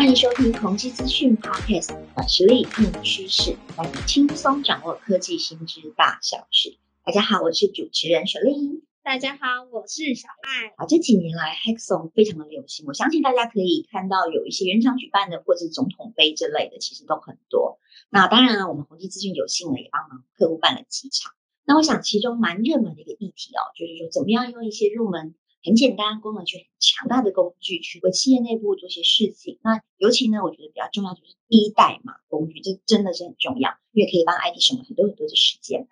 [0.00, 6.78] 欢迎收听宏基资讯 Podcast，软实力硬趋势，带你轻松掌握科技新知大小事。
[7.04, 8.82] 大家好，我是主持人雪莉。
[9.02, 10.68] 大家好，我是小爱。
[10.78, 17.78] 啊，这几年来 Hackathon 非常的流行，我相信大家可以看到有一些原厂举办的，或者是总统杯之类的，其实都很多。
[18.08, 21.34] 那当然了，我们宏基资讯有幸呢，也帮忙客户办了几场。
[21.66, 25.34] 那我想其中蛮热门的一个议题哦，就是说怎么样用一些入门。
[25.62, 29.58] 很简单，功能却很强大的工具去为企业内部做些事情。
[29.62, 35.86] 那尤其呢，我觉得比较重要就是第一代嘛工具，这真的是很重要，因为可以帮 IT 省了很多很多的时间。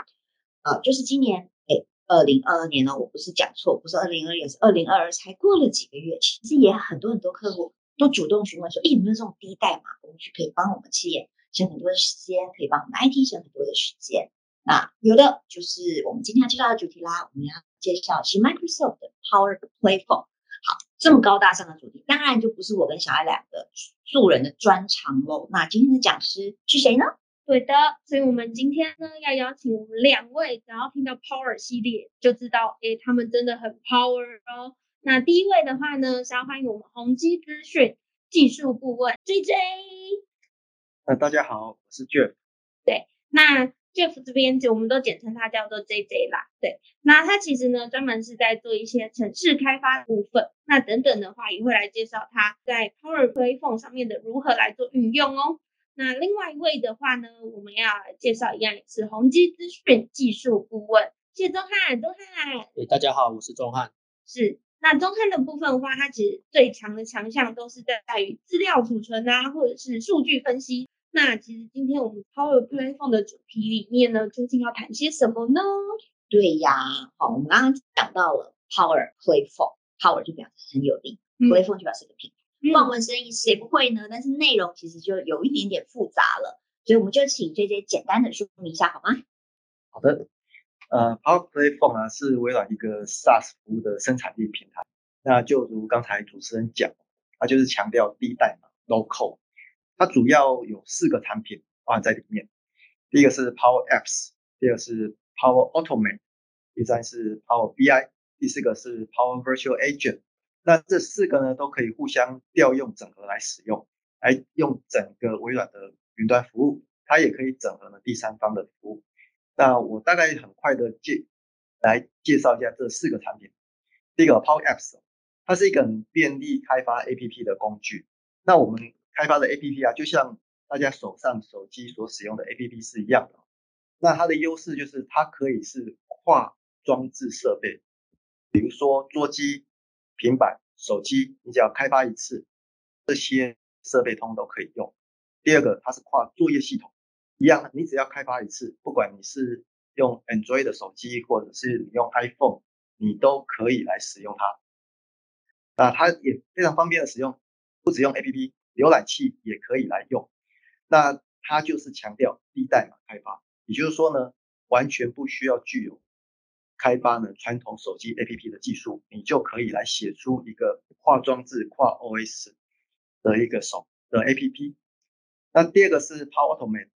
[0.62, 14.30] 呃，就是今年，哎，二零二二年呢，我不是讲错，不是二零二二，是二零二二，才过了几个月，其实也很多很多客户都主动询问说，哎，有没有这种低代码工具可以帮我们企业省很多的时间，可以帮我们 IT 省很多的时间？
[14.65, 20.27] 那有的就是我们今天要介绍的主题啦，我们要介绍是 Microsoft 的 Power Platform。
[20.60, 23.68] 好，这么高大上的主题，当然就不是我跟小爱两个
[24.04, 25.48] 素人的专长喽。
[25.52, 27.04] 那今天的讲师是谁呢？
[27.46, 34.74] 对的，所以我们今天呢要邀请我们两位，只要听到 Power 系列就知道，哎，他们真的很 Power 哦。
[35.01, 37.96] 那第一位的话呢，是要欢迎我们宏基资讯
[38.30, 39.52] 技术顾问 JJ。
[41.04, 42.35] 呃，大家好，我是 Jeff。
[42.85, 43.73] 对，那。
[43.99, 55.59] Jeff 这边就我们都简称他叫做 JJ 啦，对，那他其实呢专门是在做一些城市开发部分，那等等的话也会来介绍它在 Power Platform 上面的如何来做运用哦。
[55.96, 62.69] 那另外一位的话呢，我们要介绍一样也是宏基资讯技术顾问，谢钟汉，钟汉。
[62.76, 63.91] 对，大家好，我是钟汉。
[64.25, 70.88] 是，那钟汉的部分的话，他其实最强的强项都是在在于资料储存啊，或者是数据分析。
[71.10, 75.60] 那其实今天我们 Power Play Phone 的主题里面呢，究竟要谈些什么呢？
[76.28, 76.75] 对呀，
[77.16, 82.36] 好，我们刚刚讲到了 Power Play Phone，Power 就表示很有力，Play Phone 就表示一个平台。
[82.72, 84.09] 望文生义谁不会呢？
[84.10, 89.16] 但是内容其实就有一点点复杂了，所以我们就请 J J 简单的说明一下好吗？
[89.88, 90.26] 好的，
[90.91, 94.82] 呃，Power Play Phone 啊是微软一个 SaaS 服务的生产力平台。
[95.22, 96.92] 那就如刚才主持人讲，
[97.38, 99.38] 它就是强调低代码 Low Code。
[99.98, 102.48] 它主要有四个产品包含在里面，
[103.10, 106.20] 第一个是 Power Apps，第二个是 Power Automate，
[106.75, 110.20] 第三是 Power BI，第四个是 Power Virtual Agent。
[110.62, 113.88] 那这四个呢都可以互相调用整合来使用，
[114.20, 119.03] 来用整个微软的云端服务，它也可以整合呢第三方的服务。
[119.56, 121.26] 那我大概很快的介
[121.80, 123.50] 来介绍一下这四个产品。
[124.15, 125.00] 第一个 Power Apps，
[125.44, 128.06] 它是一个便利开发 APP 的工具。
[128.44, 133.40] 那我们开发的 A P P 啊，就像大家手上手机所使用的 A P P 是一样的。
[133.98, 137.82] 那它的优势就是它可以是跨装置设备，
[138.52, 139.66] 比如说桌机、
[140.14, 142.46] 平板、手机，你只要开发一次，
[143.06, 144.94] 这些设备通都可以用。
[145.42, 146.92] 第二个，它是跨作业系统，
[147.38, 149.64] 一样，你只要开发一次，不管你是
[149.94, 152.62] 用 Android 的手机，或者是你用 iPhone，
[152.96, 154.60] 你都可以来使用它。
[155.76, 157.40] 那它也非常方便的使用，
[157.82, 158.54] 不只用 A P P。
[158.78, 160.31] 浏览器也可以来用，
[160.87, 164.33] 那它就是强调低代码开发，也就是说呢，
[164.69, 166.00] 完全不需要具有
[166.77, 172.53] 开发呢传统手机 APP 的技术，你就可以来写出一个跨装置、跨 OS
[173.25, 174.77] 的一个手的 APP。
[175.53, 176.91] 那第二个是 Power Automate，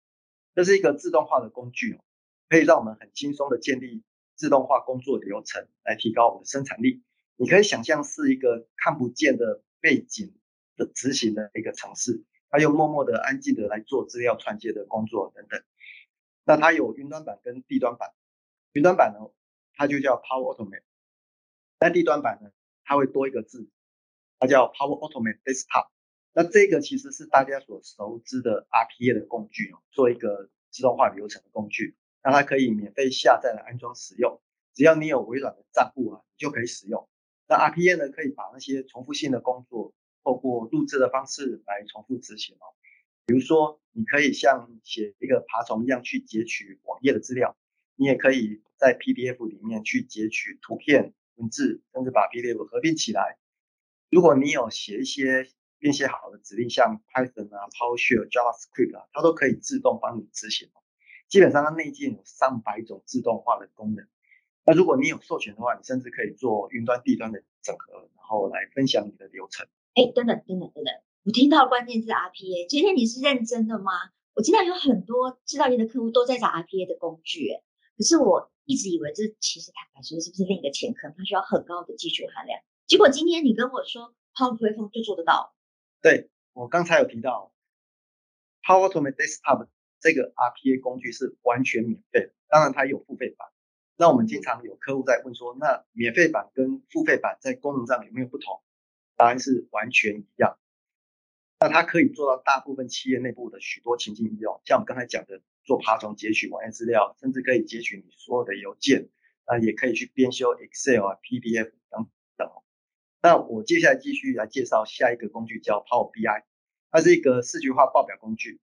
[0.55, 1.99] 这是一个自动化的工具哦，
[2.47, 4.03] 可以让我们很轻松的建立
[4.35, 7.03] 自动化工作流程，来提高我们的生产力。
[7.35, 10.33] 你可以想象是一个看不见的背景。
[10.75, 15.63] 的执行的一个尝试，他又默默的、安静的来做资料串接的工作等等。
[16.45, 18.11] 那它有云端版跟地端版。
[18.73, 19.31] 云端版呢，
[19.75, 20.83] 它就叫 Power Automate。
[21.79, 22.51] 那地端版呢，
[22.83, 23.69] 它会多一个字，
[24.39, 25.89] 它叫 Power Automate Desktop。
[26.33, 31.95] 那这个其实是大家所熟知的 RPA 的工具哦，做一个自动化流程的工具。
[32.23, 34.41] 那它可以免费下载来、安装、使用，
[34.73, 37.07] 只要你有微软的账户啊，你就可以使用。
[37.47, 39.93] 那 RPA 呢，可以把那些重复性的工作
[40.23, 42.71] 透过录制的方式来重复执行哦，
[43.25, 47.57] 比如说，你可以像写一个爬虫一样去截取网页的资料，
[47.95, 53.37] 你也可以在 PDF 里面去截取图片、文字，甚至把 PDF 合并起来。
[54.09, 55.47] 如果你有写一些
[55.79, 60.69] 编写好的指令，像 Python 啊、PowerShell、JavaScript 啊，它都可以自动帮你执行。
[61.27, 64.07] 基本上它内建有上百种自动化的功能。
[64.65, 69.67] 那如果你有授权的话，你甚至可以做云端、地端的整合，然后来分享你的流程。
[69.95, 70.93] 哎，等等等等等等，
[71.23, 73.91] 我听到关键字 RPA，今天你是认真的吗？
[74.33, 77.49] 我知道有很多制造业的客户都在找 RPA 的工具，
[77.95, 82.59] 可是我一直以为这其实坦白说是不是另一个前坑，它需要很高的技术含量。
[82.87, 85.53] 结果今天你跟我说 Power Platform 就做得到。
[86.01, 87.53] 对，我刚才有提到
[88.63, 89.67] ，Power Automate Desktop
[89.99, 93.47] 这个 RPA 工具是完全免费，当然它有付费版。
[93.95, 98.59] 那我们经常有客户在问说，那免费版跟付费版在功能上有没有不同？
[99.23, 100.59] 答案是完全一样。
[101.57, 109.07] 那它可以做到大部分企业内部的许多情境应用，像我们刚才讲的做爬虫截取网页资料，甚至可以截取你所有的邮件，
[109.45, 112.51] 啊，也可以去编修 Excel 啊、PDF 等等。
[113.21, 116.43] 那我接下来继续来介绍下一个工具，叫 Power BI，
[116.91, 118.59] 它是一个视觉化报表工具。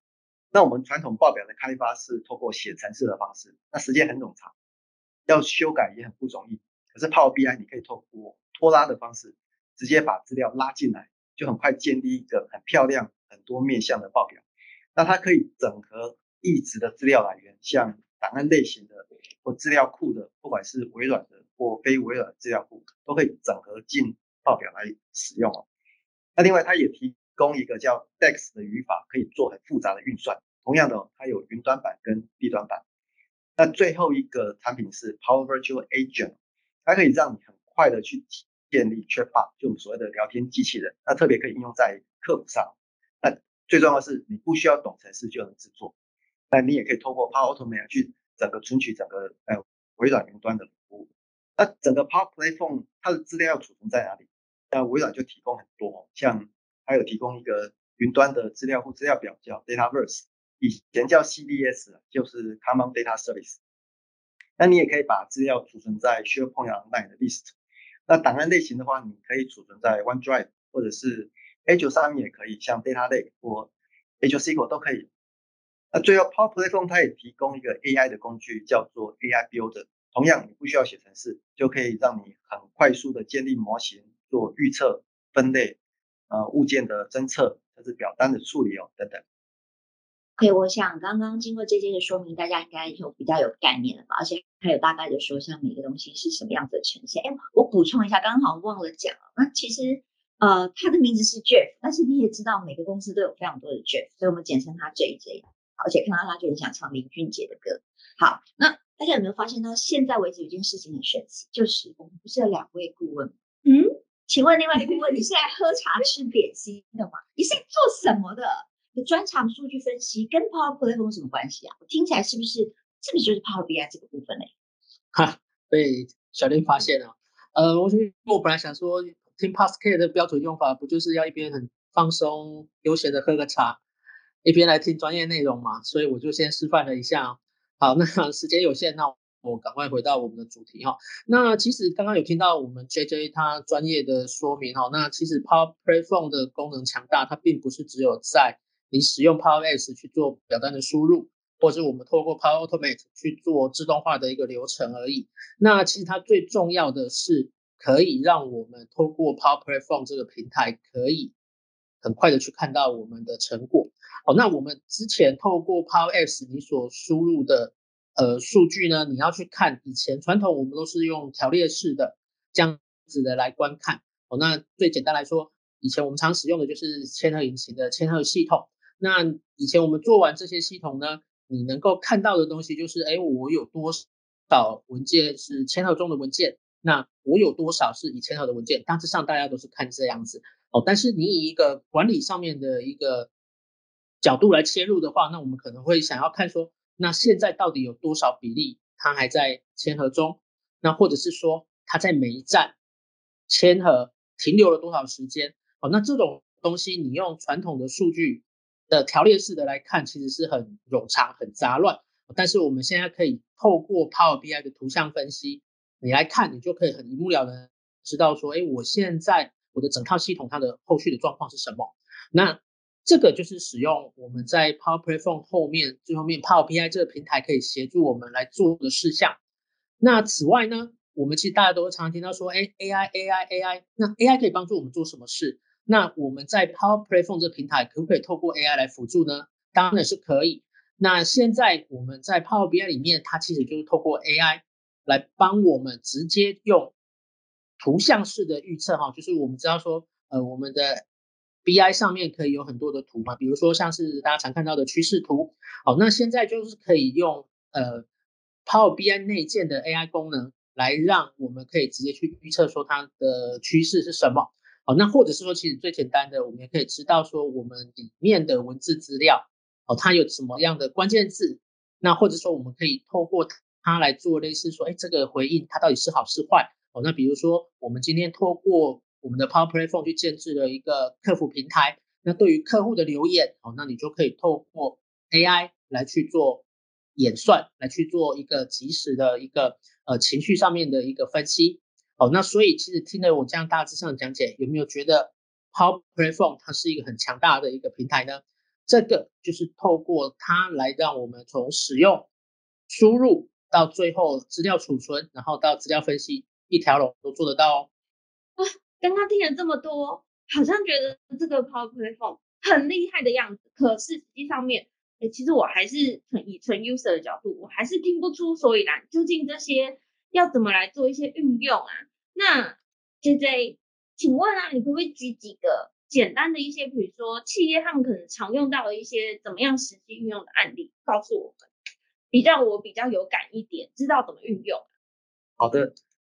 [0.50, 4.54] 那我们传统报表的开发是透过写程式的方式，那时间很冗长，
[5.24, 6.60] 要修改也很不容易。
[6.92, 9.34] 可是 Power BI 你可以透过拖拉的方式，
[9.80, 11.08] 直接把资料拉进来。
[11.36, 14.42] 就很快建立一个很漂亮、很多面向的报表。
[14.94, 19.06] 那它可以整合异质的资料来源，像档案类型的
[19.42, 25.66] 或资料库的，不管是微软的或非微软资料库，都可以整合进报表来使用哦。
[26.36, 30.42] 那另外，它也提供一个叫 DEX 的语法，可以做很复杂的运算。
[30.62, 32.84] 同样的，它有云端版跟低端版。
[33.56, 36.34] 那最后一个产品是 Power Virtual Agent，
[36.84, 38.26] 它可以让你很快的去。
[38.70, 42.74] 建立 Chatbot，就我们所谓的聊天机器人，那特别可以应用在客服上。
[43.20, 43.36] 那
[43.66, 45.96] 最重要的是，你不需要懂程式就能制作。
[46.50, 49.64] 那你也可以透过 Power Automate 去整个存取整个呃
[49.96, 51.10] 微软云端的服务。
[51.56, 54.28] 那整个 Power Platform 它的资料要储存在哪里？
[54.70, 56.48] 那微软就提供很多，像
[56.84, 60.24] 还有提供一个云端的资料库资料表叫 Dataverse，
[60.58, 63.56] 以前叫 CDS，就是 Common Data Service。
[64.56, 67.50] 那你也可以把资料储存在 SharePoint Online 的 list。
[68.10, 71.30] 那档案类型的话，你可以储存在 OneDrive 或者是
[71.64, 73.70] Azure 上面也可以，像 Data Lake 或
[74.18, 75.08] Azure SQL 都可以。
[75.92, 79.86] 那最后 Power Platform 它也提供一个 AI 的工具，叫做 AI Builder。
[80.12, 85.78] 同样，你不需要写程式，就可以让你很快速的建立模型、做预测、分类、
[86.26, 89.22] 呃物件的侦测，甚至表单的处理哦等等。
[90.40, 94.16] OK，我想刚刚经过这些的说明，大家应该有比较有概念了吧？
[94.18, 97.22] 而且还有大概的说，像每个东西是什么样子的呈现。
[97.22, 99.20] 哎，我补充一下，刚刚好像忘了讲了。
[99.36, 100.02] 那其实
[100.38, 105.44] 呃，他的名字是 Jeff，但是你也知道，每个公司都有非常多的 Jeff，所以我们简称他 JJ。
[105.76, 107.82] 而且看到他就很想唱林俊杰的歌。
[108.16, 113.28] 好，那大家有没有发现到现在为止有件事情很神奇，就是我们不是有两位顾问？
[113.64, 113.84] 嗯，
[114.26, 117.12] 请问另外一位顾问，你是来喝茶吃点心的吗？
[117.34, 118.42] 你是做什么的？
[119.04, 121.76] 专长数据分析跟 Power Platform 什么关系啊？
[121.80, 122.58] 我听起来是不是
[123.02, 124.46] 是不是就是 Power BI 这个部分嘞？
[125.12, 125.38] 哈，
[125.68, 127.16] 被小林发现了。
[127.54, 127.90] 呃，我
[128.24, 129.02] 我本来想说
[129.36, 133.80] 听 Pascal 的标准用法，不就是要一边很放松、悠闲的喝个茶，
[134.42, 135.82] 一边来听专业内容嘛？
[135.82, 137.38] 所以我就先示范了一下。
[137.78, 139.04] 好，那 时间有限，那
[139.42, 140.98] 我赶快回到我们的主题哈。
[141.26, 144.90] 那其实刚刚有听到我们 JJ 他专业的说明哈。
[144.92, 148.58] 那其实 Power Platform 的功能强大，它并不是只有在
[148.90, 151.28] 你使用 Power S 去做表单的输入，
[151.60, 155.28] 或者我们透过 Power Automate 去做自动化的一个流程而已。
[155.58, 161.32] 那其实它最重要的是，可以让我们透过 Power Platform 这个平台，可以
[162.00, 163.90] 很快的去看到我们的成果。
[164.26, 167.72] 好，那我们之前透过 Power S 你所输入的
[168.16, 172.18] 呃数据呢，你要去看以前传统我们都是用条列式的
[172.52, 174.02] 这样子的来观看。
[174.28, 178.68] 哦，那最简单来说，以前我们常使用的就是千核引擎的千核系统。
[179.02, 179.24] 那
[179.56, 183.92] 以前我们做完这些系统呢，你能够看到的东西就是，哎，我有多
[184.50, 190.82] 少文件是签核中的文件，那我有多少是已签核的文件，大致上大家都是看这样子哦。
[190.84, 193.30] 但是你以一个管理上面的一个
[194.20, 200.40] 角度来切入的话，那我们可能会想要看说，那现在到底有多少比例它还在签核中，
[200.82, 202.74] 那或者是说它在每一站
[203.48, 205.88] 签核停留了多少时间哦？
[205.88, 208.44] 那这种东西你用传统的数据。
[208.90, 211.96] 的条列式的来看，其实是很冗长、很杂乱。
[212.36, 215.62] 但是我们现在可以透过 Power BI 的图像分析，
[215.98, 217.70] 你来看，你就可以很一目了然
[218.04, 221.86] 知道说，哎，我现在我的整套系统它的后续的状况是什么。
[222.30, 222.60] 那
[223.04, 229.36] 这个就是使用我们在 Power Platform 后面最后面 Power BI 这个平台可以协助我们来做的事项。
[229.98, 235.58] 那此外呢，我们其实大家都会常常听到说，哎，AI AI AI，那 AI 可以帮助我们做什么事？
[235.90, 239.48] 那我们在 Power Platform 这个平台可不可以透过 AI 来辅助呢？
[239.72, 240.62] 当然是可以。
[240.96, 244.60] 那现在我们在 Power BI 里面，它其实就是透过 AI
[245.04, 246.94] 来帮我们直接用
[247.80, 251.06] 图像式的预测哈，就是我们知道说，呃，我们的
[251.64, 255.56] BI 上面可以有很多的图嘛，比如说像是大家常看到的趋势图。
[255.84, 258.04] 好，那现在就是可以用呃
[258.64, 264.52] Power BI 内建的 AI 功能来让我们可以直接去预测说它的趋势是什么。
[264.86, 269.46] 哦，那或者是说，其实最简单的，我们也可以知道说，我们里面的文字资料，
[269.86, 271.60] 哦，它有什么样的关键字，
[271.98, 273.46] 那或者说，我们可以透过
[273.82, 284.98] 它来做类似说，哎，这个回应它到底是好是坏，哦，那比如说，我们今天透过我们的 Power Platform 去建制了一个客服平台，那对于客户的留言，哦，那你就可以透过
[285.30, 286.64] AI 来去做
[287.14, 291.80] 演算，来去做一个及时的一个呃情绪上面的一个分析。
[292.20, 295.32] 哦，那所以其实听了我这样大致上讲解，有没有觉得
[295.72, 298.42] Power Platform 它是一个很强大的一个平台呢？
[298.86, 302.28] 这个就是透过它来让我们从使用、
[302.88, 307.90] 输入到最后资料储存，然后到资料分析，一条龙都做得到哦。
[308.56, 308.64] 啊，
[309.00, 310.22] 刚刚听了这么多，
[310.54, 314.88] 好像觉得这个 Power Platform 很厉害的样子，可是实际上面，
[315.20, 320.00] 哎，其实我还是纯以纯 user 的角度，我还是听不出所以然，究竟这些
[320.30, 321.92] 要怎么来做一些运用啊？
[322.32, 322.78] 那
[323.20, 323.78] J J，
[324.16, 331.68] 请问啊，你可不可以举几个简单的一些，比如说企业他们可能常用到的一些怎么样实际运用的案例，告诉我们，
[332.30, 334.80] 比较我比较有感一点，知道怎么运用。
[335.56, 335.94] 好的，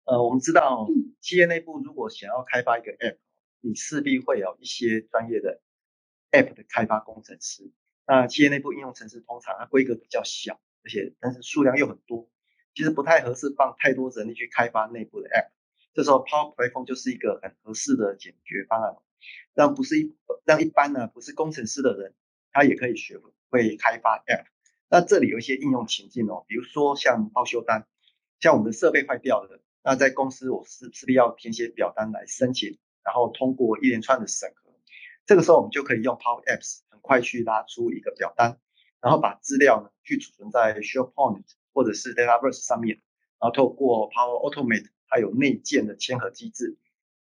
[0.04, 0.88] 呃，我们知道
[1.20, 3.18] 企业内部如果想要开发一个 App，
[3.60, 5.60] 你势必会有一些专业的
[6.30, 7.70] App 的开发工程师。
[8.06, 12.28] 那企业内部应用程式通常它规格比较小，而且但是数量又很多，
[12.74, 15.50] 其实不太合适放太多人力去开发内部的 App。
[15.92, 18.96] 这时候 Power Platform 就是一个很合适的解决方案，
[19.54, 22.14] 让不是一让一般呢不是工程师的人，
[22.52, 23.18] 他也可以学
[23.50, 24.44] 会开发 App。
[24.88, 27.86] 那这里有一些应用情境哦，比如说像报修单，
[28.40, 34.70] 像我们的设备坏掉了，那在公司我是势必要填写表单来申请，然后通过一连串的审核。
[35.26, 38.58] 这个时候我们就可以用 Power Apps 很快去拉出一个表单，
[39.00, 41.44] 然后把资料呢去储存在 SharePoint
[41.80, 43.00] 或者是 Dataverse 上面，
[43.40, 44.90] 然后透过 Power Automate。
[45.12, 46.78] 还有内建的签合机制，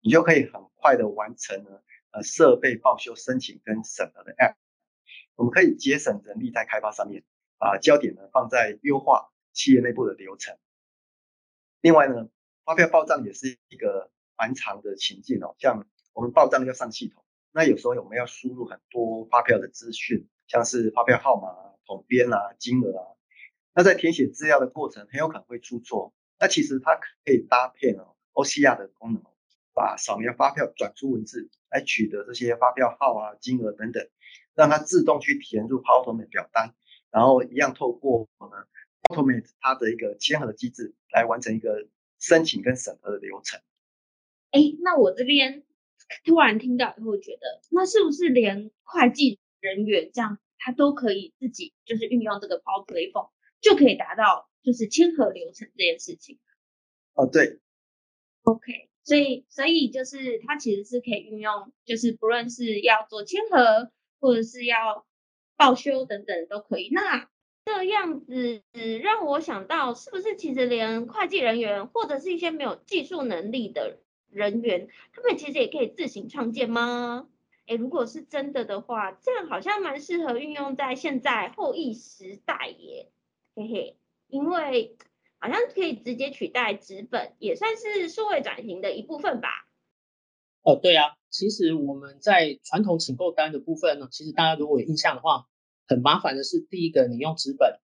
[0.02, 1.70] 你就可以很快的完成呢
[2.10, 4.56] 呃设备报修申请跟审核的 App。
[5.34, 7.24] 我们可以节省人力在开发上面，
[7.56, 10.58] 把焦点呢放在优化企业内部的流程。
[11.80, 12.28] 另外呢，
[12.66, 21.48] 发票报账也是一个蛮长的情境哦，像我们报账要上系统，那有时候我们要输入很多发票的资讯，像是发票号码、
[21.86, 23.16] 统编啊、金额啊，
[23.74, 26.12] 那在填写资料的过程很有可能会出错。
[26.38, 29.22] 那其实它可以搭配哦 OCR 的功能，
[29.74, 34.08] 把扫描发票转出文字，来取得这些发票号啊、金额等等，
[34.54, 36.74] 让它自动去填入 Automate 表单，
[37.10, 38.46] 然后一样透过呢
[39.10, 41.86] Automate 它的一个签合机制来完成一个
[42.18, 43.60] 申请跟审核的流程。
[44.50, 45.62] 哎，那我这边
[46.24, 54.48] 突然听到以后觉得，那是不是连会计人员这样，他都可以自己就是运用这个 Power Platform 就可以达到？
[54.62, 56.38] 就是签合流程这件事情，
[57.14, 57.60] 哦对
[58.42, 63.90] ，OK，所以所以就是它其实是可以运用，就是不论是要做签合
[64.20, 65.06] 或者是要
[65.56, 66.90] 报修等等都可以。
[66.92, 67.30] 那
[67.64, 68.62] 这样子
[69.02, 73.98] 让我想到，是不是其实连会计人员或者是一些没有技术能力的
[74.28, 77.30] 人员，他们其实也可以自行创建吗？
[77.66, 83.10] 哎，如果是真的的话，这样好像蛮适合运用在现在后疫时代耶，
[83.54, 83.96] 嘿嘿。
[84.28, 84.96] 因为
[85.40, 89.48] 好像可以直接取代纸本，也算是数位转型的一部分吧。
[90.62, 95.48] 哦，对啊，其实我们在传统请购单的部分呢，其实大家如果有印象的话，
[95.88, 97.80] 很麻烦的是第一个，你用纸本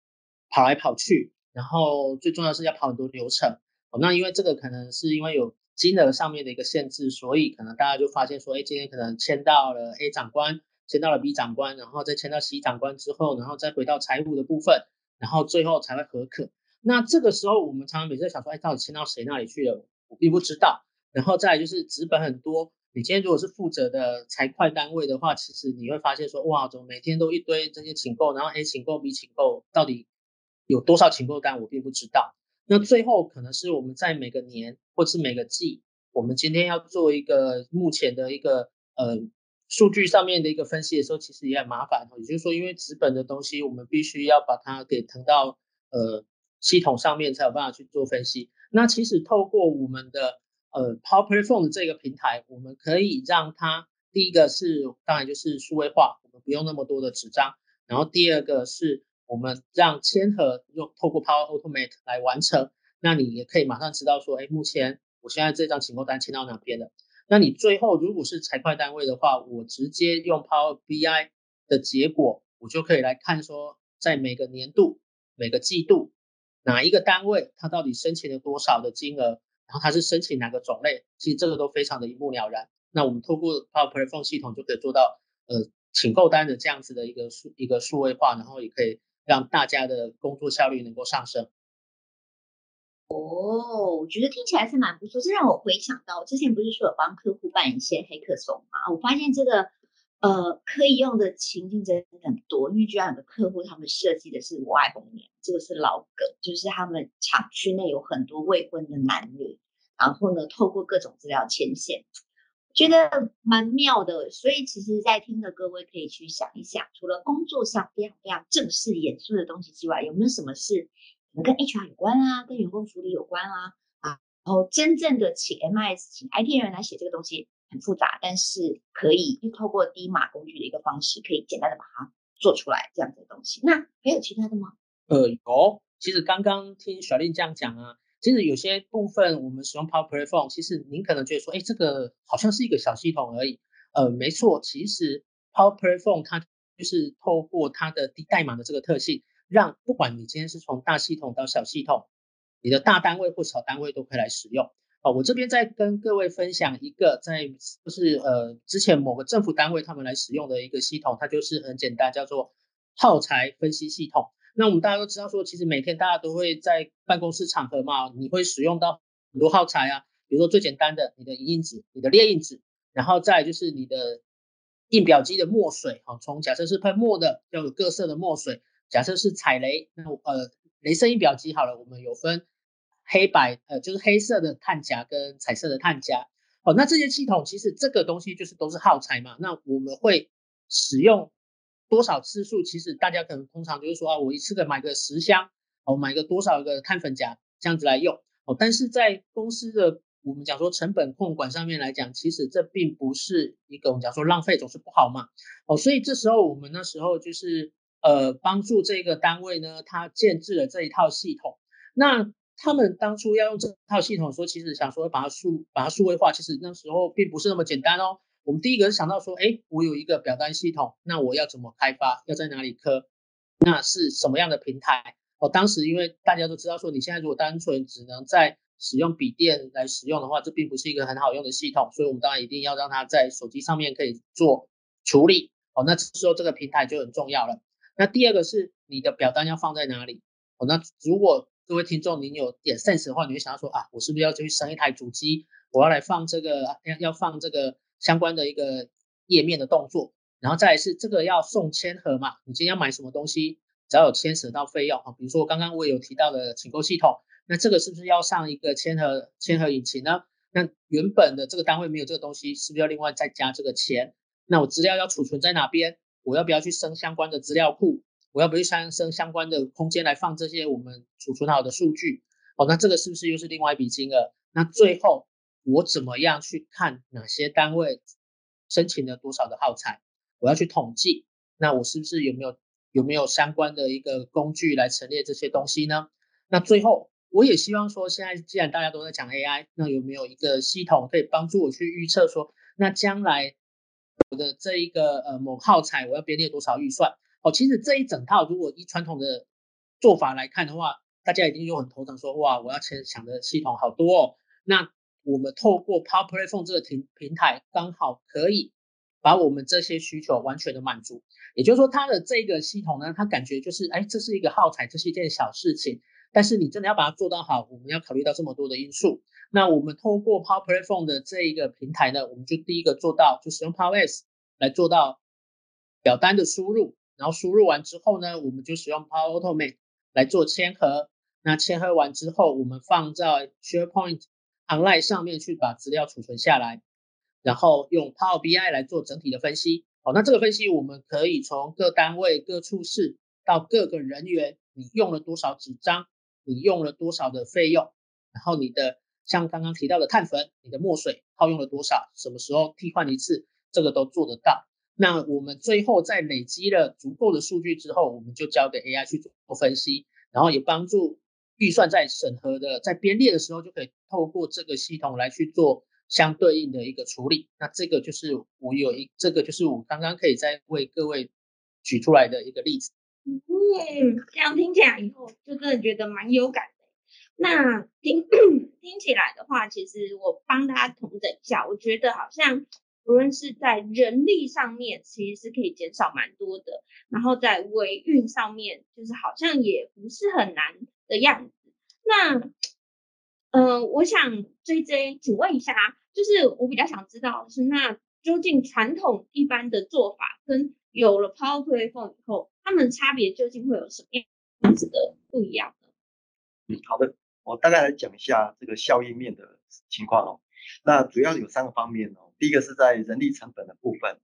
[0.51, 3.59] 跑来跑去，然后最重要是要跑很多流程。
[3.91, 14.87] 哦，那因为这个可能是因为有金额上面的一个限制，所以可能大家就发现说，哎，今天可能签到了 A 长官，签到了 B 长官，然后再签到 C 长官之后，然后再回到财务的部分。
[15.19, 16.51] 然后最后才会合可。
[16.81, 19.85] 那这个时候，我们常常每次想说，哎，到底签到谁那里去了？
[20.09, 20.85] 我并不知道。
[21.13, 30.07] 然后再就是纸本很多，你今天如果是负责的财会单位的话，其实你会发现说，哇，怎么每天都一堆这些请购，然后 A 请购 B 请购，到底
[30.67, 31.61] 有多少请购单？
[31.61, 32.35] 我并不知道。
[32.67, 35.83] 那最后可能是我们在每个年或是每个季，
[36.13, 39.19] 我们今天要做一个目前的一个呃。
[39.69, 45.59] 数据上面的一个分析的时候，其实也很麻烦也就是说，因为纸本的东西，我们必须要把它给腾到
[45.91, 46.25] 呃
[46.61, 48.51] 系统上面，才有办法去做分析。
[48.71, 57.55] 那其实透过我们的呃 Power Platform 的这个平台，我们可以让它第一个是当然就是数位化，我们不用那么多的纸张。
[57.87, 62.71] 然后第二个是我们让签合用透过 Power Automate 来完成，
[63.01, 66.93] 那你也可以马上知道说，哎，目前我现在这张请购单签到哪边了。
[67.29, 71.31] 那你最后如果是财会单位的话，我直接用 Power BI
[71.67, 75.01] 的结果，我就可以来看说，在每个年度、
[75.35, 76.13] 每个季度，
[76.63, 82.69] 哪一个单位它到底申请了多少的金额，然后它是申请哪个种类，其实这个都非常的一目了然。
[82.93, 91.51] 那我们透过 Power Platform 系统就可以做到呃请购单的这样子的一个数一个数位化，然后也可以让大家的工作效率能够上升。
[93.09, 95.21] 哦，我觉得听起来是蛮不错。
[95.21, 98.93] 这让我回想到我之前不是说有帮客户办一些黑客松嘛？
[98.93, 99.69] 我发现这个
[100.21, 102.71] 呃可以用的情境真的很多。
[102.71, 109.61] 因为居然有个客户他们设计的是我爱红娘，这个是老梗，就是他们厂区内有很多未婚的男女，
[109.97, 112.05] 然后呢透过各种资料牵线，
[112.75, 114.31] 觉得蛮妙的。
[114.33, 120.89] 所以其实，在听的各位可以去想一想，除了工作上非常非常正式严肃的东西之外，有没有什么是？
[121.43, 133.61] 跟 HR 有关啊，跟员工福利有关啊，啊，然后真正的请 MS 请 IT 人来写这个东西很复杂，但是可以透过低码工具的一个方式，可以简单的把它做出来这样子的东西。
[133.65, 134.73] 那还有其他的吗？
[135.09, 135.83] 呃，有。
[135.99, 143.61] 其实刚刚听小丽这样讲啊，其实有些部分我们使用 Power Platform，其实您可能觉得说，哎，这个好像是一个小系统而已。
[143.95, 146.41] 呃，没错，其实 Power Platform 它
[146.77, 149.23] 就是透过它的低代码的这个特性。
[149.49, 152.07] 让不管你今天是从大系统到小系统，
[152.61, 154.71] 你的大单位或小单位都可以来使用。
[155.03, 162.53] 啊，我这边再跟各位分享一个，在就是呃之前某个政府单位他们来使用的一个系统，它就是很简单，叫做
[162.97, 164.31] 耗材分析系统。
[164.57, 169.01] 那我们大家都知道说，其实每天大家都会在办公室场合嘛，你会使用到
[169.33, 172.61] 很多耗材啊，比如说最简单的你的影印纸、你的列印纸，
[172.93, 174.23] 然后再就是你的
[174.89, 178.61] 印表机的墨水，好，从假设是喷墨的，要有各色的墨水。
[178.89, 180.51] 假设是踩雷，那呃，
[180.81, 182.47] 雷声音表机好了，我们有分
[183.05, 186.29] 黑白，呃，就是黑色的碳夹跟彩色的碳夹。
[186.63, 189.37] 哦，那这些系统其实这个东西就是都是耗材嘛。
[189.41, 190.31] 那我们会
[190.69, 191.33] 使用
[191.89, 192.63] 多少次数？
[192.63, 195.51] 其实大家可能通常就是说啊，我一次的买个十箱，
[195.85, 198.21] 哦，买个多少个碳粉夹这样子来用。
[198.45, 205.29] 哦，但是在公司的我们讲说成本控管上面来讲，其实这并不是一个我们讲说浪费总是不好嘛。
[205.67, 207.73] 哦，所以这时候我们那时候就是。
[208.01, 211.59] 呃，帮助这个单位呢，他建制了这一套系统。
[211.95, 218.19] 那他们当初要用这套系统，说其实想说把它数把它数位化，其实那时候并不是那么简单哦。
[218.45, 222.23] 我们第一个是想到说，哎，我有一个表单系统，那我要怎么开发？
[222.27, 223.09] 要在哪里刻？
[223.59, 225.17] 那是什么样的平台？
[225.39, 234.69] 哦，当时因为大家都知道说，你现在如果单纯只能在使用笔电来使用的话，这并不是一个很好用的系统，所以我们当然一定要让它在手机上面可以做
[235.05, 235.51] 处理。
[235.75, 237.61] 哦，那这时候这个平台就很重要了。
[237.97, 240.23] 那第二个是你的表单要放在哪里？
[240.59, 248.89] 哦，那如果各位听众您有点 sense 的话，你会想到说啊，我是不是要去升一台主机，我要来放这个要要放这个相关的一个
[249.27, 252.35] 页面的动作，然后再来是这个要送签盒嘛？
[252.45, 260.23] 你今天要买什么东西，只要有牵扯到费用啊，比如说刚刚我有提到的请购系统，那这个是不是要上一个签盒签盒引擎呢？
[260.53, 264.15] 那原本的这个单位没有这个东西，是不是要另外再加这个钱？
[264.47, 265.99] 那我资料要储存在哪边？
[266.27, 268.03] 我要不要去升相关的资料库？
[268.33, 272.25] 我要不要去升升相关的空间来放这些我们储存好的数据？
[272.57, 274.35] 哦，那这个是不是又是另外一笔金额？
[274.51, 275.29] 那最后
[275.63, 278.03] 我怎么样去看哪些单位
[278.69, 280.01] 申请了多少的耗材？
[280.41, 282.59] 我要去统计，那我是不是有没有
[282.91, 286.09] 有没有相关的一个工具来陈列这些东西呢？
[286.49, 293.55] 那最后我也希望说，现在既然大家都在讲 AI，那有没有一个系统可以帮助我去预测说，那将来？
[294.37, 297.15] 的这一个呃某耗材，我要编列多少预算？
[297.43, 299.47] 哦，其实这一整套如果以传统的
[300.01, 304.35] 做法来看的话，大家已经有很头疼，说哇，我要先想的系统好多哦。
[304.65, 304.91] 那
[305.23, 308.73] 我们透过 Power Platform 这个平平台，刚好可以
[309.23, 311.23] 把我们这些需求完全的满足。
[311.55, 316.01] 也就是说，它的这个系统呢，它感觉就是，哎，这是一个耗材，这是一件小事情。
[316.33, 319.23] 但是你真的要把它做到好，我们要考虑到这么多的因素。
[319.51, 324.25] 那我们透过 Power Platform 的这一个平台呢，我们就第一个做到，就是用 Power S
[324.59, 325.21] 来做到
[326.03, 329.77] 表单的输入，然后输入完之后呢，我们就使用 Power Automate
[330.13, 331.11] 来做签合。
[331.43, 334.23] 那签合完之后，我们放在 SharePoint
[334.67, 336.83] Online 上面去把资料储存下来，
[337.43, 339.85] 然后用 Power BI 来做整体的分析。
[340.03, 346.07] 好，那这个分析我们可以从各单位、各处室到各个人员，你用了多少纸张。
[346.49, 347.93] 你用了多少的费用？
[348.31, 352.11] 然后你的像刚刚提到的碳粉，你的墨水耗用了多少？
[352.15, 353.47] 什么时候替换一次？
[353.73, 354.67] 这个都做得到。
[354.95, 361.19] 那我们最后在累积了足够的数据之后，我们就交给 AI 去做分析，然后也帮助
[361.57, 367.51] 预算在审核的在编列的时候，就可以透过这个系统来去做相对应的一个处理。
[367.59, 371.31] 那这个就是我有一，这个就是我刚刚可以再为各位
[371.83, 372.93] 举出来的一个例子。
[373.27, 376.65] 嗯，这样听起来以后就真的觉得蛮有感。
[377.37, 378.27] 那听
[378.81, 382.65] 听起来的话，其实我帮大家统整一下，我觉得好像
[383.05, 390.75] 无论是在人力上面，其实是可以减少蛮多的，然后在维运上面，就是好像也不是很难
[391.07, 391.73] 的样子。
[392.05, 392.51] 那，
[393.51, 404.09] 嗯，我想 J J，请问一下啊，就是我比较想知道是，那究竟传统一般的做法跟有了 Power Play Phone 以后，他们差别究竟会有什么
[404.61, 405.89] 样子的不一样呢？
[406.69, 407.15] 嗯，好的，
[407.47, 409.57] 我大概来讲一下这个效益面的
[409.89, 410.41] 情况哦。
[410.85, 412.33] 那主要有三个方面哦。
[412.41, 414.19] 第一个是在人力成本的部分，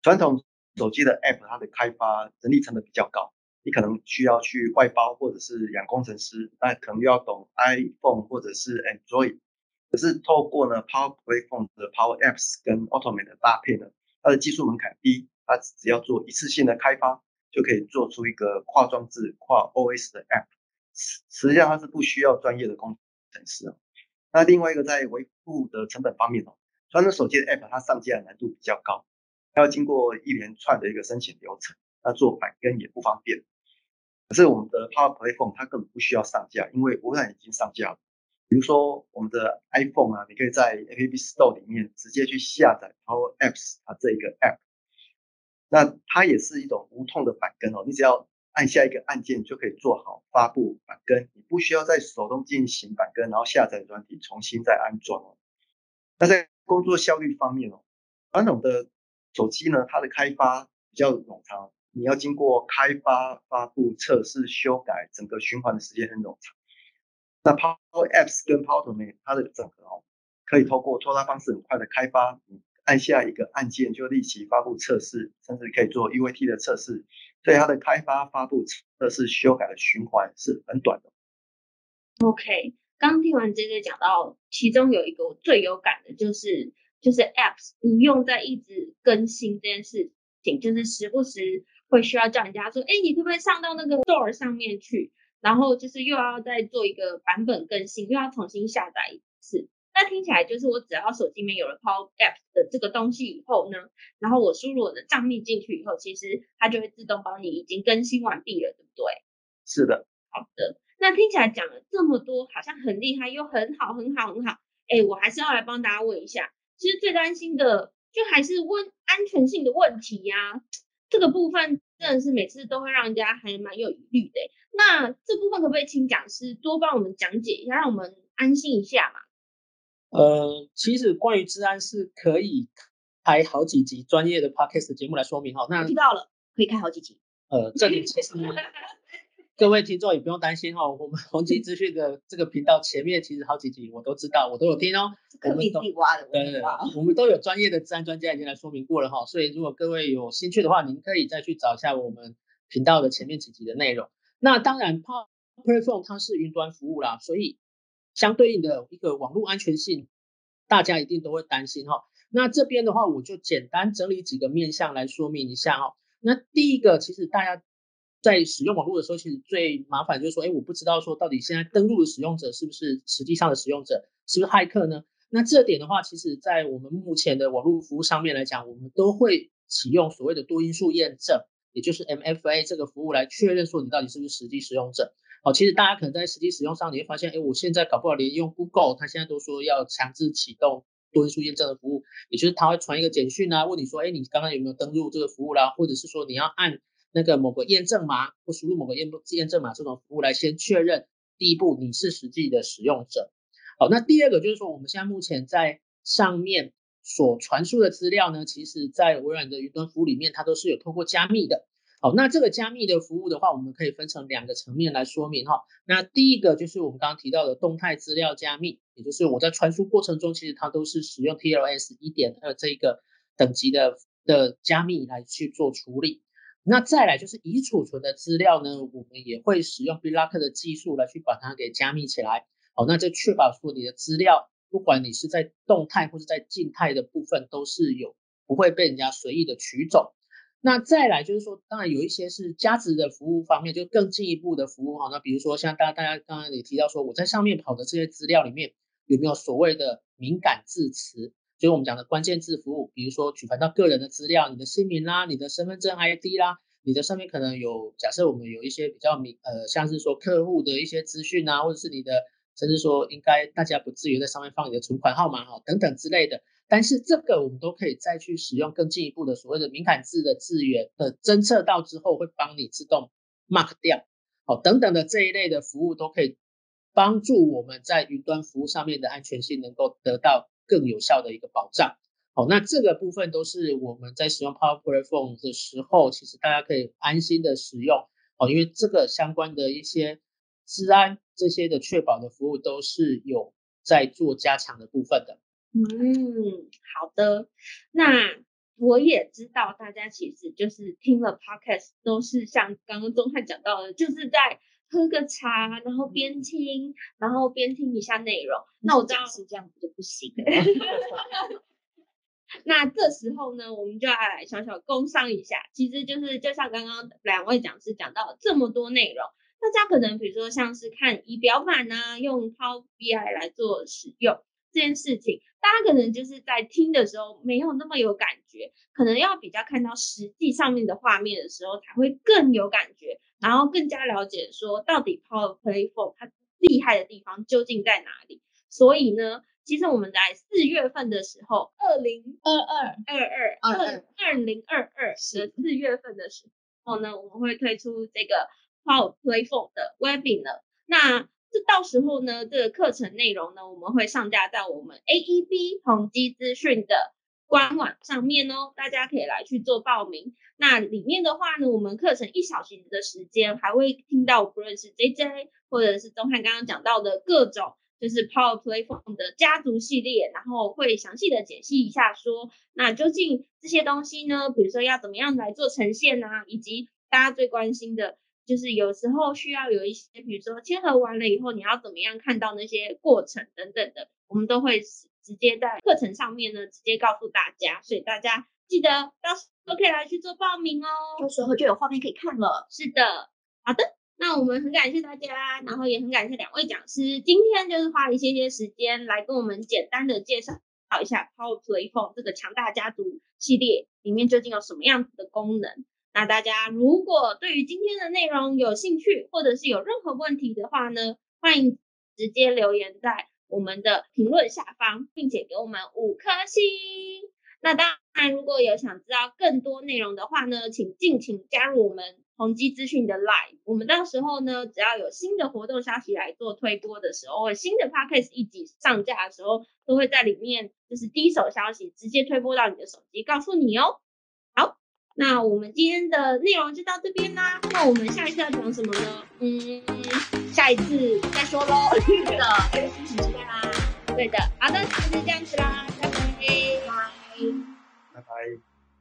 [0.00, 0.44] 传统
[0.76, 9.40] 手机的 App 它的开发人力成本比较高，你可能需要去外包或者是养工程师，那可能又要懂 iPhone 或者是 Android。
[9.90, 13.90] 可是透过呢 Power Platform 的 Power Apps 跟 Automate 的搭配呢，
[14.22, 17.20] 它的技术门槛低，它只要做一次性的开发，
[17.50, 20.46] 就可以做出一个跨装置、跨 OS 的 App。
[21.28, 22.98] 实际上它是不需要专业的工
[23.32, 23.76] 程师哦。
[24.32, 26.56] 那另外一个在维护的成本方面哦，
[26.90, 29.04] 传统手机的 App 它上架难度比较高，
[29.54, 33.44] 要经过一连串的一个申请流程，那做返根也不方便。
[34.28, 37.98] 可是我们的 Power Play Phone 它根本不需要上架，因为微软已经上架了。
[38.48, 44.58] 比如说我们的 iPhone 啊，你可以在 App Store 里面直接去下载 Power Apps 啊这一个 App，
[45.68, 55.36] 那它也是一种无痛的返根哦，你只要按下一个按键就可以做好发布板根，你不需要再手动进行板根，然后下载软体重新再安装。
[56.18, 57.82] 那在工作效率方面哦，
[58.30, 58.88] 传统的
[59.32, 66.54] 手机呢，它的开发比较冗长，你要经过开发、发布、测试、修改，整个循环的时间很冗长。
[67.44, 70.04] 那 Power Apps 跟 Power Automate 它的整合哦，
[70.44, 77.04] 可以透过拖拉方式很快的开发，你按下一个按键就立即发布测试，甚至可以做 UAT 的测试。
[77.44, 78.64] 所以它的开发、发布、
[78.98, 81.10] 测试、修改的循环是很短的。
[82.24, 95.12] OK，刚听完 J J 讲到，其中有一个我最有感的就是，就是 Apps 不用在一直更新这件事情，就是时不时会需要叫人家说，哎，你可不可以上到那个 Store 上面去？
[95.40, 99.68] 然后就是又要再做一个版本更新，又要重新下载一次。
[99.94, 103.78] 那听起来就是我只要手机里面有了 Power Apps 的这个东西以后呢，
[104.18, 109.04] 然后我输入我的账密进去以后，其实它就会自动帮你已经更新完毕了，对不对？
[109.66, 110.06] 是的。
[110.30, 110.78] 好的。
[110.98, 114.56] 那听起来讲了这么多，好像很厉害又很好，很好，很好。
[114.88, 120.62] 哎，我还是要来帮大家问一下，其实最担心的就还是问安全性的问题呀。
[121.10, 124.40] 这个部分真的是每次都会让人家还蛮有疑虑的。
[124.72, 129.20] 那这部分可不可以请讲师多帮我们讲解一下，让我们安心一下嘛？
[130.12, 132.68] 呃，其实关于治安是可以
[133.24, 135.66] 开好几集专业的 podcast 节目来说明哈。
[135.70, 137.18] 那听到了，可以开好几集。
[137.48, 138.34] 呃，这里其实
[139.56, 145.12] 各位听众也不用担心哈，我们宏基资讯的这个频道前面其实好几集我都知道，我都有听哦。
[145.40, 146.60] 可以自己挖的，对对
[146.94, 149.24] 我们都有专业的治安专家已经来说明过了哈。
[149.24, 152.36] 所以如果各位有兴趣的话，您可以再去找一下我们
[152.68, 154.10] 频道的前面几集的内容。
[154.38, 157.56] 那当然 Platform 它是云端服务啦，所以。
[158.14, 160.08] 相对应的一个网络安全性，
[160.68, 162.04] 大家一定都会担心哈。
[162.30, 165.94] 那这边的话，我就简单整理几个面向来说明一下哈。
[166.20, 167.62] 那第一个，其实大家
[168.22, 175.04] 在使用网络的时候，其实最麻烦就是说，哎，我不知道说到底现在登录的使用者是不是实际上的使用者，是不是骇客呢？
[175.28, 181.40] 那这点的话，其实在我们目前的网络服务上面来讲，我们都会启用所谓的多因素验证，
[181.72, 185.12] 也就是 MFA 这个服务来确认说你到底是不是实际使用者。
[185.44, 195.70] 好，其实大家可能在实际使用上，你会发现，哎，我现在搞不好连用 Google，它现在都说要强制启动多因素验证的服务，也就是它会传一个简讯啊，问你说，哎，你刚刚有没有登录这个服务啦？
[195.76, 196.78] 或者是说你要按
[197.10, 203.32] 那个某个验证码或输入某个验验证码这种服务来先确认第一步你是实际的使用者。
[203.80, 211.66] 好，那第二个就是说，我们现在目前在上面所传输的资料呢，其实在微软的云端服务里面，它都是有通过加密的。
[212.04, 215.60] 好，那这个加密的服务的话，我们可以分成两个层面来说明哈。
[215.86, 223.04] 那第一个就是我们刚刚提到的动态资料加密，也就是我在传输过程中，其实它都是使用 TLS 一点二这个
[223.36, 226.22] 等级的的加密来去做处理。
[226.64, 232.46] 那再来就是已储存的资料呢，我们也会使用 block 的技术来去把它给加密起来。
[232.74, 238.16] 好，那这确保说你的资料，不管你是在动态或者在静态的部分，都是有
[238.48, 240.16] 不会被人家随意的取走。
[240.64, 245.08] 那再来就是说，当然有一些是价值的服务方面，就更进一步的服务哈。
[245.10, 248.72] 那比如说像大大家刚刚也提到说，我在上面跑的这些资料里面
[249.06, 252.92] 有没有所谓的敏感字词，就是我们讲的关键字服务。
[252.94, 262.12] 比如说举凡到个人的资料，你的姓名啦，你的身份证 ID 啦，你的上面可能有假设我们有一些比较敏呃，像是说客户的一些资讯啊，或者是你的，
[262.56, 266.40] 甚至说应该大家不至于在上面放你的存款号码哈等等之类的。
[266.72, 273.10] 但是这个我们都可以再去使用更进一步的所谓的敏感字的字源的侦测到之后，会帮你自动
[273.46, 274.06] mark 掉，
[274.46, 276.38] 好，等等的这一类的服务都可以
[276.94, 281.98] 帮助我们在云端服务上面的安全性能够得到更有效的一个保障。
[282.32, 288.08] 好，那这个部分都是我们在使用 Power Platform 的时候，其实大家可以安心的使用。
[288.38, 290.20] 哦，因为这个相关的一些
[290.64, 295.38] 治安这些的确保的服务都是有在做加强的部分的。
[295.74, 297.48] 嗯，好的。
[297.90, 298.30] 那
[298.76, 308.58] 我也知道大家其实就是听了 Podcast 都是像刚刚钟汉讲到的，就是在喝个茶，然后边听，然后边听一下内容。
[308.80, 310.34] 那我知道是这样子就不行。
[312.64, 319.24] 那这时候呢，我们就要来小小工商一下，其实就是就像刚刚两位讲师讲到这么多内容，
[319.58, 339.42] 大家可能比如说像是看仪表板啊，用 Power BI 来做使用这件事情，大家可能就是在听的时候没有那么有感觉，可能要比较看到实际上面的画面的时候才会更有感觉，然后更加了解说到底 Power Platform 它厉害的地方究竟在哪里，所以呢。
[339.64, 346.46] 其实我们在四月份的时候，二零二二二二二二零二二的四月份的时
[346.82, 348.48] 候呢，我们会推出这个
[348.82, 350.62] Power Platform 的 Webinar。
[350.84, 357.12] 那这到时候呢，这个课程内容呢，我们会上架在我们 AEB 宏基资讯的
[357.46, 360.34] 官网上面哦，大家可以来去做报名。
[360.56, 367.74] 那里面的话呢，我们课程一小时的时间，还会听到不论是 JJ 或者是钟汉刚刚讲到的各种。
[368.00, 388.88] 就是 Power Platform 的家族系列，然后会详细的解析一下，说那究竟这些东西呢，比如说要怎么样来做呈现啊，以及大家最关心的，就是有时候需要有一些，比如说签合完了以后，你要怎么样看到那些过程等等的，我们都会直接在课程上面呢，直接告诉大家，所以大家记得
[389.22, 390.88] 到时候可以来去做报名哦，
[391.20, 392.66] 到时候就有画面可以看了。
[392.70, 393.30] 是的，
[393.62, 393.84] 好的。
[394.16, 400.52] 那我们很感谢大家，然后也很感谢两位讲师，今天就是花一些些时间来跟我们简单的介绍
[401.00, 405.84] 一下 Power Platform 这个强大家族系列里面究竟有什么样子的功能。
[406.14, 411.78] 那大家如果对于今天的内容有兴趣，或者是有任何问题的话呢，欢迎
[412.16, 416.62] 直接留言在我们的评论下方，并且给我们五颗星。
[417.60, 422.16] 那当然，如果有想知道更多内容的话呢，请尽情加入我们。
[422.34, 434.00] 宏基资讯的 Live，我们到时候呢，只要有新的活动消息来做推播的时候，或新的 Podcast 一集上架的时候，都会在里面就是第一手消息直接推播到你的手机，告诉你哦。
[435.12, 437.60] 好，那我们今天的内容就到这边啦。
[437.70, 439.22] 那我们下一次要讲什么呢？
[439.40, 439.82] 嗯，
[440.52, 441.90] 下一次再说喽。
[442.06, 443.70] 对的，敬请期待啦。
[444.06, 447.71] 对的，好的，那就是这样子啦，拜拜。